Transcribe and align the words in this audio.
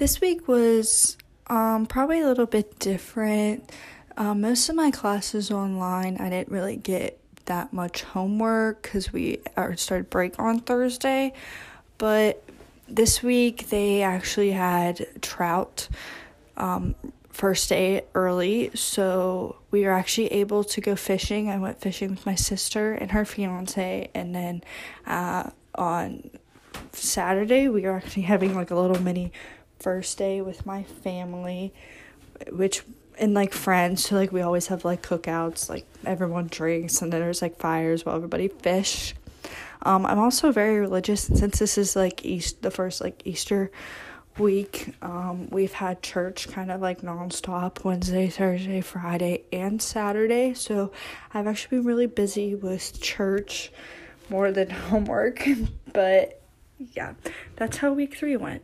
This 0.00 0.18
week 0.18 0.48
was 0.48 1.18
um, 1.48 1.84
probably 1.84 2.22
a 2.22 2.26
little 2.26 2.46
bit 2.46 2.78
different. 2.78 3.70
Uh, 4.16 4.32
most 4.32 4.70
of 4.70 4.74
my 4.74 4.90
classes 4.90 5.50
online, 5.50 6.16
I 6.16 6.30
didn't 6.30 6.48
really 6.48 6.76
get 6.76 7.18
that 7.44 7.74
much 7.74 8.02
homework 8.02 8.80
because 8.80 9.12
we 9.12 9.42
started 9.76 10.08
break 10.08 10.38
on 10.38 10.60
Thursday. 10.60 11.34
But 11.98 12.42
this 12.88 13.22
week 13.22 13.68
they 13.68 14.00
actually 14.00 14.52
had 14.52 15.06
trout 15.20 15.90
um, 16.56 16.94
first 17.28 17.68
day 17.68 18.04
early, 18.14 18.70
so 18.74 19.56
we 19.70 19.84
were 19.84 19.92
actually 19.92 20.28
able 20.28 20.64
to 20.64 20.80
go 20.80 20.96
fishing. 20.96 21.50
I 21.50 21.58
went 21.58 21.78
fishing 21.78 22.08
with 22.08 22.24
my 22.24 22.36
sister 22.36 22.94
and 22.94 23.10
her 23.10 23.26
fiance, 23.26 24.08
and 24.14 24.34
then 24.34 24.64
uh, 25.06 25.50
on 25.74 26.30
Saturday 26.92 27.68
we 27.68 27.82
were 27.82 27.96
actually 27.96 28.22
having 28.22 28.54
like 28.54 28.70
a 28.70 28.74
little 28.74 29.02
mini 29.02 29.30
first 29.80 30.18
day 30.18 30.40
with 30.40 30.64
my 30.66 30.82
family, 30.82 31.72
which 32.50 32.82
and 33.18 33.34
like 33.34 33.52
friends. 33.52 34.04
So 34.04 34.16
like 34.16 34.32
we 34.32 34.40
always 34.40 34.68
have 34.68 34.84
like 34.84 35.02
cookouts, 35.02 35.68
like 35.68 35.86
everyone 36.04 36.48
drinks, 36.48 37.02
and 37.02 37.12
then 37.12 37.20
there's 37.20 37.42
like 37.42 37.58
fires 37.58 38.04
while 38.04 38.16
everybody 38.16 38.48
fish. 38.48 39.14
Um, 39.82 40.04
I'm 40.04 40.18
also 40.18 40.52
very 40.52 40.78
religious, 40.78 41.28
and 41.28 41.38
since 41.38 41.58
this 41.58 41.78
is 41.78 41.96
like 41.96 42.24
East, 42.24 42.62
the 42.62 42.70
first 42.70 43.00
like 43.00 43.22
Easter 43.24 43.70
week, 44.38 44.94
um, 45.02 45.48
we've 45.50 45.72
had 45.72 46.02
church 46.02 46.48
kind 46.48 46.70
of 46.70 46.80
like 46.80 47.00
nonstop 47.02 47.84
Wednesday, 47.84 48.28
Thursday, 48.28 48.80
Friday, 48.80 49.44
and 49.52 49.80
Saturday. 49.80 50.54
So 50.54 50.92
I've 51.32 51.46
actually 51.46 51.78
been 51.78 51.86
really 51.86 52.06
busy 52.06 52.54
with 52.54 53.00
church 53.00 53.72
more 54.28 54.52
than 54.52 54.70
homework, 54.88 55.46
but 55.92 56.42
yeah, 56.78 57.14
that's 57.56 57.78
how 57.78 57.92
week 57.92 58.16
three 58.16 58.36
went. 58.36 58.62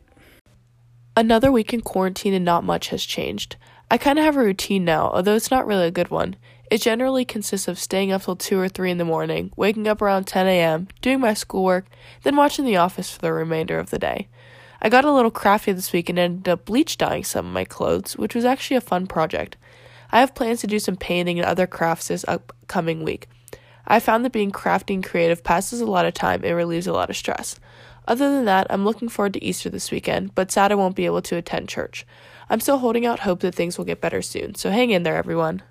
Another 1.19 1.51
week 1.51 1.73
in 1.73 1.80
quarantine 1.80 2.34
and 2.34 2.45
not 2.45 2.62
much 2.62 2.88
has 2.88 3.02
changed. 3.02 3.57
I 3.91 3.97
kind 3.97 4.19
of 4.19 4.27
have 4.27 4.37
a 4.37 4.41
routine 4.41 4.85
now, 4.85 5.09
although 5.15 5.35
it's 5.35 5.51
not 5.51 5.66
really 5.66 5.87
a 5.87 5.91
good 5.91 6.10
one. 6.10 6.37
It 6.71 6.82
generally 6.82 7.24
consists 7.24 7.68
of 7.68 7.79
staying 7.79 8.13
up 8.13 8.24
till 8.24 8.37
2 8.37 8.59
or 8.59 8.68
3 8.68 8.91
in 8.91 8.99
the 8.99 9.04
morning, 9.07 9.51
waking 9.57 9.88
up 9.88 10.02
around 10.02 10.26
10 10.26 10.46
a.m., 10.46 10.88
doing 11.01 11.21
my 11.21 11.32
schoolwork, 11.32 11.87
then 12.23 12.37
watching 12.37 12.66
The 12.66 12.76
Office 12.76 13.10
for 13.10 13.23
the 13.23 13.32
remainder 13.32 13.79
of 13.79 13.88
the 13.88 13.99
day. 13.99 14.29
I 14.82 14.91
got 14.91 15.07
a 15.07 15.10
little 15.10 15.30
crafty 15.30 15.73
this 15.73 15.91
week 15.91 16.10
and 16.10 16.18
ended 16.18 16.51
up 16.51 16.66
bleach 16.66 16.99
dyeing 16.99 17.24
some 17.24 17.46
of 17.46 17.52
my 17.54 17.65
clothes, 17.65 18.19
which 18.19 18.35
was 18.35 18.45
actually 18.45 18.76
a 18.76 18.82
fun 18.82 19.07
project. 19.07 19.57
I 20.13 20.21
have 20.21 20.35
plans 20.35 20.60
to 20.60 20.66
do 20.66 20.79
some 20.79 20.96
painting 20.96 21.38
and 21.38 21.48
other 21.48 21.66
crafts 21.66 22.09
this 22.09 22.26
upcoming 22.29 23.04
week. 23.04 23.26
I 23.87 24.01
found 24.01 24.23
that 24.24 24.32
being 24.32 24.51
crafty 24.51 24.93
and 24.93 25.02
creative 25.04 25.43
passes 25.43 25.80
a 25.80 25.87
lot 25.87 26.04
of 26.04 26.13
time 26.13 26.43
and 26.45 26.54
relieves 26.54 26.87
a 26.87 26.93
lot 26.93 27.09
of 27.09 27.16
stress. 27.16 27.59
Other 28.07 28.30
than 28.30 28.45
that, 28.45 28.66
I'm 28.71 28.85
looking 28.85 29.09
forward 29.09 29.35
to 29.35 29.45
Easter 29.45 29.68
this 29.68 29.90
weekend, 29.90 30.35
but 30.35 30.52
sad 30.52 30.71
I 30.71 30.76
won't 30.76 30.95
be 30.95 31.07
able 31.07 31.23
to 31.23 31.37
attend 31.37 31.68
church. 31.68 32.07
I'm 32.48 32.60
still 32.60 32.79
holding 32.79 33.04
out 33.04 33.21
hope 33.21 33.40
that 33.40 33.54
things 33.54 33.76
will 33.76 33.85
get 33.85 34.01
better 34.01 34.23
soon, 34.23 34.54
so 34.54 34.71
hang 34.71 34.90
in 34.90 35.02
there, 35.02 35.16
everyone. 35.16 35.63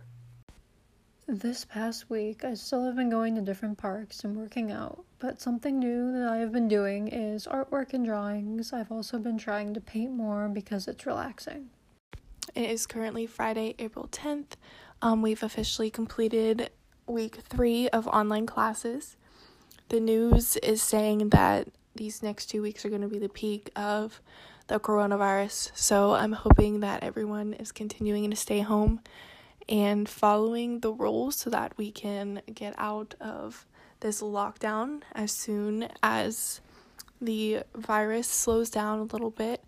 This 1.27 1.66
past 1.66 2.09
week, 2.09 2.44
I 2.44 2.53
still 2.53 2.86
have 2.86 2.95
been 2.95 3.09
going 3.09 3.33
to 3.36 3.42
different 3.42 3.80
parks 3.80 4.23
and 4.23 4.36
working 4.36 4.72
out, 4.72 5.03
but 5.17 5.42
something 5.42 5.80
new 5.80 6.11
that 6.11 6.30
I 6.30 6.38
have 6.38 6.52
been 6.52 6.67
doing 6.67 7.08
is 7.08 7.47
artwork 7.47 7.94
and 7.94 8.05
drawings. 8.05 8.72
I've 8.72 8.92
also 8.92 9.17
been 9.17 9.38
trying 9.38 9.73
to 9.73 9.81
paint 9.81 10.11
more 10.11 10.47
because 10.49 10.88
it's 10.88 11.05
relaxing. 11.05 11.70
It 12.53 12.70
is 12.70 12.86
currently 12.86 13.25
Friday, 13.25 13.73
April 13.80 14.08
10th. 14.08 14.52
Um, 15.02 15.22
we've 15.23 15.42
officially 15.42 15.89
completed 15.89 16.70
week 17.08 17.38
three 17.38 17.89
of 17.89 18.08
online 18.08 18.45
classes. 18.45 19.17
The 19.89 19.99
news 19.99 20.58
is 20.58 20.83
saying 20.83 21.30
that 21.30 21.70
these 21.96 22.22
next 22.22 22.48
two 22.48 22.62
weeks 22.62 22.86
are 22.86 22.90
going 22.90 23.02
to 23.02 23.08
be 23.08 23.20
the 23.20 23.30
peak 23.30 23.72
of 23.76 24.22
the 24.68 24.80
coronavirus. 24.80 25.72
So 25.76 26.14
I'm 26.14 26.34
hoping 26.34 26.82
that 26.82 27.04
everyone 27.04 27.54
is 27.54 27.72
continuing 27.72 28.30
to 28.30 28.36
stay 28.36 28.60
home 28.60 29.02
and 29.68 30.08
following 30.08 30.80
the 30.80 30.92
rules 30.92 31.36
so 31.38 31.50
that 31.50 31.78
we 31.78 31.92
can 31.92 32.42
get 32.54 32.76
out 32.78 33.16
of 33.20 33.66
this 34.02 34.22
lockdown 34.22 35.02
as 35.14 35.32
soon 35.32 35.89
as 36.04 36.61
the 37.22 37.64
virus 37.73 38.28
slows 38.28 38.70
down 38.70 39.00
a 39.00 39.04
little 39.04 39.32
bit. 39.32 39.64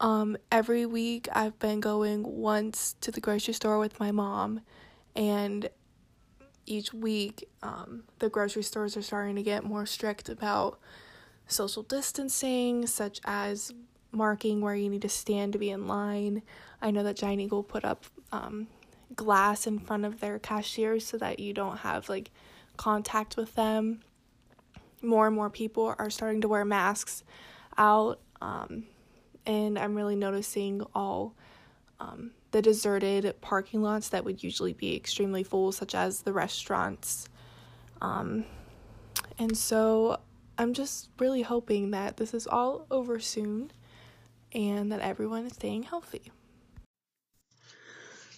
Um, 0.00 0.36
every 0.52 0.86
week 0.86 1.28
I've 1.32 1.58
been 1.58 1.80
going 1.80 2.22
once 2.22 2.94
to 3.00 3.10
the 3.10 3.20
grocery 3.20 3.54
store 3.54 3.78
with 3.78 3.98
my 3.98 4.12
mom, 4.12 4.60
and 5.16 5.68
each 6.66 6.92
week 6.92 7.48
um, 7.62 8.04
the 8.20 8.28
grocery 8.28 8.62
stores 8.62 8.96
are 8.96 9.02
starting 9.02 9.34
to 9.36 9.42
get 9.42 9.64
more 9.64 9.86
strict 9.86 10.28
about 10.28 10.78
social 11.48 11.82
distancing, 11.82 12.86
such 12.86 13.20
as 13.24 13.72
marking 14.12 14.60
where 14.60 14.74
you 14.74 14.88
need 14.88 15.02
to 15.02 15.08
stand 15.08 15.52
to 15.52 15.58
be 15.58 15.70
in 15.70 15.86
line. 15.86 16.42
I 16.80 16.90
know 16.90 17.02
that 17.02 17.16
Giant 17.16 17.40
Eagle 17.40 17.62
put 17.62 17.84
up 17.84 18.04
um, 18.32 18.68
glass 19.14 19.66
in 19.66 19.78
front 19.78 20.04
of 20.04 20.20
their 20.20 20.38
cashiers 20.38 21.06
so 21.06 21.18
that 21.18 21.38
you 21.38 21.52
don't 21.52 21.78
have 21.78 22.08
like 22.08 22.30
contact 22.76 23.36
with 23.36 23.54
them. 23.54 24.00
More 25.02 25.26
and 25.26 25.36
more 25.36 25.50
people 25.50 25.94
are 25.98 26.10
starting 26.10 26.40
to 26.42 26.48
wear 26.48 26.64
masks 26.64 27.22
out, 27.76 28.20
um, 28.40 28.84
and 29.46 29.78
I'm 29.78 29.94
really 29.94 30.16
noticing 30.16 30.82
all 30.94 31.34
um, 32.00 32.32
the 32.50 32.62
deserted 32.62 33.40
parking 33.40 33.82
lots 33.82 34.08
that 34.08 34.24
would 34.24 34.42
usually 34.42 34.72
be 34.72 34.96
extremely 34.96 35.44
full, 35.44 35.70
such 35.70 35.94
as 35.94 36.22
the 36.22 36.32
restaurants. 36.32 37.28
Um, 38.00 38.44
and 39.38 39.56
so 39.56 40.18
I'm 40.58 40.74
just 40.74 41.10
really 41.20 41.42
hoping 41.42 41.92
that 41.92 42.16
this 42.16 42.34
is 42.34 42.48
all 42.48 42.84
over 42.90 43.20
soon 43.20 43.70
and 44.52 44.90
that 44.90 45.00
everyone 45.00 45.46
is 45.46 45.52
staying 45.52 45.84
healthy. 45.84 46.32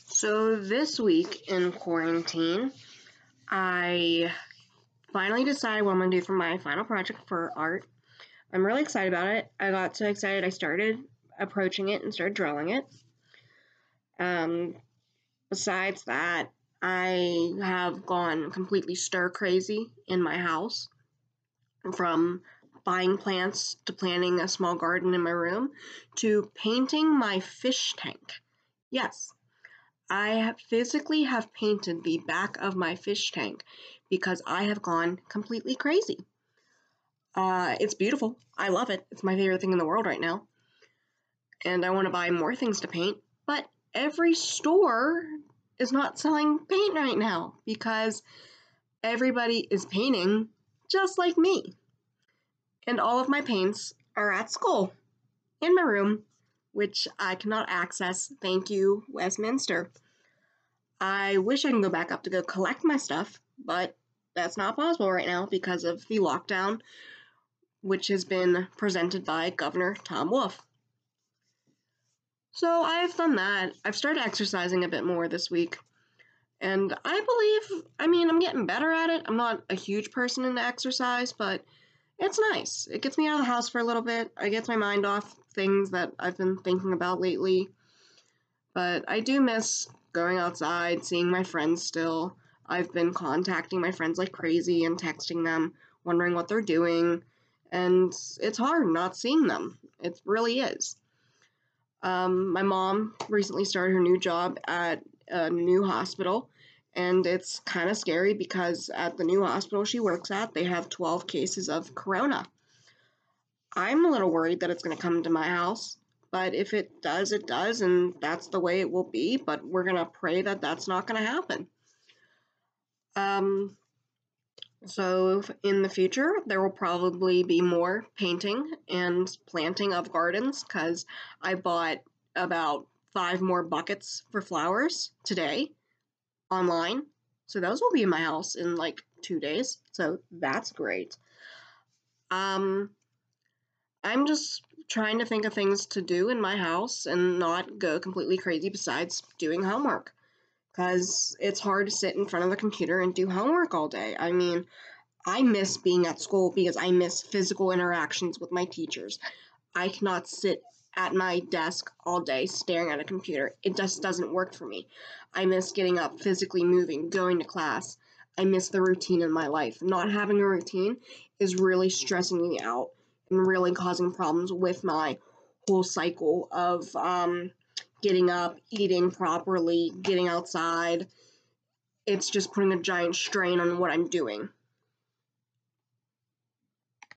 So, 0.06 0.56
this 0.56 1.00
week 1.00 1.48
in 1.48 1.72
quarantine, 1.72 2.72
I 3.48 4.31
finally 5.14 5.44
decided 5.44 5.82
what 5.82 5.92
I'm 5.92 5.98
going 5.98 6.10
to 6.10 6.19
do 6.19 6.22
for 6.22 6.34
my 6.34 6.58
final 6.58 6.84
project 6.84 7.20
for 7.26 7.53
art. 7.56 7.86
I'm 8.52 8.66
really 8.66 8.82
excited 8.82 9.14
about 9.14 9.28
it. 9.28 9.50
I 9.58 9.70
got 9.70 9.97
so 9.97 10.06
excited 10.06 10.44
I 10.44 10.50
started 10.50 10.98
approaching 11.38 11.88
it 11.88 12.02
and 12.02 12.12
started 12.12 12.34
drawing 12.34 12.69
it. 12.69 12.84
Um, 14.19 14.75
besides 15.48 16.04
that, 16.04 16.50
I 16.82 17.54
have 17.62 18.04
gone 18.04 18.50
completely 18.50 18.97
stir 18.97 19.31
crazy 19.31 19.91
in 20.06 20.22
my 20.22 20.37
house 20.37 20.89
from 21.94 22.42
buying 22.84 23.18
plants 23.18 23.76
to 23.84 23.92
planting 23.92 24.41
a 24.41 24.48
small 24.48 24.74
garden 24.74 25.14
in 25.14 25.22
my 25.22 25.30
room 25.30 25.70
to 26.16 26.50
painting 26.54 27.18
my 27.18 27.41
fish 27.41 27.94
tank. 27.96 28.32
Yes, 28.91 29.32
I 30.10 30.30
have 30.30 30.60
physically 30.60 31.22
have 31.24 31.52
painted 31.52 32.02
the 32.02 32.19
back 32.26 32.56
of 32.60 32.74
my 32.74 32.96
fish 32.96 33.30
tank 33.30 33.62
because 34.08 34.42
I 34.46 34.64
have 34.64 34.82
gone 34.82 35.20
completely 35.28 35.76
crazy. 35.76 36.19
Uh, 37.34 37.76
it's 37.78 37.94
beautiful. 37.94 38.36
I 38.58 38.69
love 38.69 38.90
it. 38.90 39.06
It's 39.12 39.22
my 39.22 39.36
favorite 39.36 39.60
thing 39.60 39.72
in 39.72 39.78
the 39.78 39.86
world 39.86 40.06
right 40.06 40.20
now. 40.20 40.48
And 41.64 41.84
I 41.84 41.90
want 41.90 42.06
to 42.06 42.10
buy 42.10 42.30
more 42.30 42.54
things 42.54 42.80
to 42.80 42.88
paint, 42.88 43.19
but 43.46 43.66
every 43.94 44.34
store 44.34 45.22
is 45.78 45.92
not 45.92 46.19
selling 46.19 46.58
paint 46.58 46.94
right 46.94 47.16
now 47.16 47.54
because 47.64 48.22
everybody 49.02 49.66
is 49.70 49.86
painting 49.86 50.48
just 50.90 51.18
like 51.18 51.38
me. 51.38 51.76
And 52.86 52.98
all 52.98 53.20
of 53.20 53.28
my 53.28 53.40
paints 53.40 53.94
are 54.16 54.32
at 54.32 54.50
school 54.50 54.92
in 55.60 55.74
my 55.74 55.82
room, 55.82 56.24
which 56.72 57.06
I 57.18 57.34
cannot 57.34 57.68
access. 57.70 58.32
Thank 58.40 58.70
you, 58.70 59.04
Westminster. 59.08 59.90
I 61.00 61.38
wish 61.38 61.64
I 61.64 61.70
can 61.70 61.80
go 61.80 61.88
back 61.88 62.12
up 62.12 62.22
to 62.24 62.30
go 62.30 62.42
collect 62.42 62.84
my 62.84 62.96
stuff, 62.96 63.38
but 63.64 63.96
that's 64.34 64.56
not 64.56 64.76
possible 64.76 65.10
right 65.10 65.26
now 65.26 65.46
because 65.46 65.84
of 65.84 66.06
the 66.08 66.18
lockdown, 66.18 66.80
which 67.82 68.08
has 68.08 68.24
been 68.24 68.66
presented 68.76 69.24
by 69.24 69.50
Governor 69.50 69.96
Tom 70.04 70.30
Wolf. 70.30 70.60
So 72.52 72.82
I've 72.82 73.16
done 73.16 73.36
that. 73.36 73.72
I've 73.84 73.96
started 73.96 74.22
exercising 74.22 74.84
a 74.84 74.88
bit 74.88 75.04
more 75.04 75.28
this 75.28 75.50
week. 75.50 75.78
And 76.60 76.94
I 77.04 77.20
believe, 77.70 77.82
I 77.98 78.06
mean, 78.06 78.28
I'm 78.28 78.38
getting 78.38 78.66
better 78.66 78.92
at 78.92 79.08
it. 79.10 79.22
I'm 79.26 79.36
not 79.36 79.62
a 79.70 79.74
huge 79.74 80.10
person 80.10 80.44
into 80.44 80.62
exercise, 80.62 81.32
but 81.32 81.64
it's 82.18 82.38
nice. 82.50 82.86
It 82.92 83.00
gets 83.00 83.16
me 83.16 83.28
out 83.28 83.40
of 83.40 83.46
the 83.46 83.52
house 83.52 83.68
for 83.68 83.80
a 83.80 83.84
little 83.84 84.02
bit. 84.02 84.30
It 84.40 84.50
gets 84.50 84.68
my 84.68 84.76
mind 84.76 85.06
off 85.06 85.34
things 85.54 85.90
that 85.90 86.12
I've 86.18 86.36
been 86.36 86.58
thinking 86.58 86.92
about 86.92 87.20
lately. 87.20 87.70
But 88.74 89.04
I 89.08 89.20
do 89.20 89.40
miss 89.40 89.88
going 90.12 90.36
outside, 90.38 91.04
seeing 91.04 91.30
my 91.30 91.42
friends 91.42 91.82
still. 91.82 92.36
I've 92.66 92.92
been 92.92 93.14
contacting 93.14 93.80
my 93.80 93.90
friends 93.90 94.18
like 94.18 94.32
crazy 94.32 94.84
and 94.84 95.00
texting 95.00 95.44
them, 95.44 95.72
wondering 96.04 96.34
what 96.34 96.46
they're 96.46 96.60
doing. 96.60 97.22
And 97.72 98.12
it's 98.40 98.58
hard 98.58 98.86
not 98.88 99.16
seeing 99.16 99.46
them. 99.46 99.78
It 100.02 100.20
really 100.24 100.60
is. 100.60 100.96
Um, 102.02 102.52
my 102.52 102.62
mom 102.62 103.14
recently 103.28 103.64
started 103.64 103.94
her 103.94 104.00
new 104.00 104.18
job 104.18 104.58
at 104.66 105.02
a 105.31 105.50
new 105.50 105.85
hospital, 105.85 106.50
and 106.94 107.27
it's 107.27 107.61
kind 107.61 107.88
of 107.88 107.97
scary 107.97 108.35
because 108.35 108.91
at 108.94 109.17
the 109.17 109.25
new 109.25 109.44
hospital 109.44 109.85
she 109.85 110.00
works 110.00 110.31
at, 110.31 110.53
they 110.55 110.65
have 110.65 110.88
12 110.88 111.27
cases 111.27 111.69
of 111.69 111.94
corona. 111.94 112.44
I'm 113.77 114.05
a 114.05 114.11
little 114.11 114.31
worried 114.31 114.61
that 114.61 114.71
it's 114.71 114.82
going 114.82 114.97
to 114.97 115.03
come 115.03 115.23
to 115.23 115.31
my 115.31 115.49
house, 115.49 115.97
But 116.32 116.55
if 116.55 116.75
it 116.75 117.03
does, 117.03 117.32
it 117.32 117.47
does, 117.47 117.81
and 117.81 118.15
that's 118.21 118.49
the 118.49 118.61
way 118.61 118.81
it 118.81 118.91
will 118.91 119.09
be. 119.11 119.37
But 119.37 119.65
we're 119.65 119.85
gonna 119.85 120.06
pray 120.06 120.43
that 120.43 120.61
that's 120.61 120.87
not 120.87 121.06
gonna 121.06 121.25
happen. 121.25 121.67
Um, 123.17 123.77
so 124.87 125.43
in 125.62 125.82
the 125.82 125.88
future, 125.88 126.35
there 126.47 126.62
will 126.62 126.71
probably 126.71 127.43
be 127.43 127.61
more 127.61 128.06
painting 128.17 128.73
and 128.88 129.29
planting 129.47 129.93
of 129.93 130.12
gardens 130.12 130.65
because 130.65 131.05
I 131.43 131.55
bought 131.55 131.99
about 132.35 132.87
five 133.14 133.40
more 133.40 133.62
buckets 133.62 134.22
for 134.30 134.40
flowers 134.40 135.10
today 135.24 135.70
online. 136.50 137.02
So 137.46 137.60
those 137.60 137.80
will 137.80 137.90
be 137.92 138.02
in 138.02 138.08
my 138.08 138.20
house 138.20 138.54
in 138.54 138.76
like 138.76 139.02
two 139.22 139.40
days. 139.40 139.78
So 139.92 140.18
that's 140.30 140.72
great. 140.72 141.16
Um, 142.30 142.90
I'm 144.04 144.26
just 144.26 144.62
trying 144.88 145.18
to 145.18 145.24
think 145.24 145.44
of 145.44 145.52
things 145.52 145.86
to 145.86 146.02
do 146.02 146.28
in 146.28 146.40
my 146.40 146.56
house 146.56 147.06
and 147.06 147.38
not 147.38 147.78
go 147.78 148.00
completely 148.00 148.36
crazy 148.36 148.68
besides 148.68 149.22
doing 149.38 149.62
homework. 149.62 150.12
Because 150.72 151.36
it's 151.40 151.60
hard 151.60 151.86
to 151.86 151.92
sit 151.92 152.14
in 152.14 152.26
front 152.26 152.44
of 152.44 152.50
the 152.50 152.56
computer 152.56 153.00
and 153.00 153.14
do 153.14 153.28
homework 153.28 153.74
all 153.74 153.88
day. 153.88 154.16
I 154.18 154.30
mean, 154.32 154.66
I 155.26 155.42
miss 155.42 155.76
being 155.76 156.06
at 156.06 156.20
school 156.20 156.52
because 156.54 156.76
I 156.76 156.90
miss 156.90 157.20
physical 157.20 157.72
interactions 157.72 158.38
with 158.38 158.52
my 158.52 158.64
teachers. 158.64 159.18
I 159.74 159.88
cannot 159.88 160.28
sit 160.28 160.62
at 160.96 161.14
my 161.14 161.40
desk 161.50 161.90
all 162.04 162.20
day 162.20 162.46
staring 162.46 162.90
at 162.90 163.00
a 163.00 163.04
computer. 163.04 163.54
It 163.62 163.76
just 163.76 164.02
doesn't 164.02 164.32
work 164.32 164.54
for 164.54 164.66
me. 164.66 164.88
I 165.32 165.46
miss 165.46 165.72
getting 165.72 165.98
up, 165.98 166.20
physically 166.20 166.64
moving, 166.64 167.10
going 167.10 167.38
to 167.38 167.44
class. 167.44 167.96
I 168.37 168.44
miss 168.44 168.69
the 168.69 168.82
routine 168.82 169.22
in 169.22 169.32
my 169.32 169.46
life. 169.46 169.82
Not 169.82 170.10
having 170.10 170.40
a 170.40 170.46
routine 170.46 170.96
is 171.38 171.56
really 171.56 171.90
stressing 171.90 172.40
me 172.40 172.58
out 172.60 172.90
and 173.31 173.46
really 173.46 173.72
causing 173.72 174.12
problems 174.12 174.52
with 174.52 174.82
my 174.82 175.19
whole 175.69 175.82
cycle 175.82 176.48
of 176.50 176.84
um, 176.96 177.50
getting 178.02 178.31
up, 178.31 178.58
eating 178.70 179.10
properly, 179.10 179.93
getting 180.02 180.28
outside. 180.28 181.06
It's 182.06 182.31
just 182.31 182.52
putting 182.52 182.72
a 182.72 182.81
giant 182.81 183.14
strain 183.14 183.60
on 183.60 183.78
what 183.78 183.90
I'm 183.90 184.08
doing. 184.08 184.48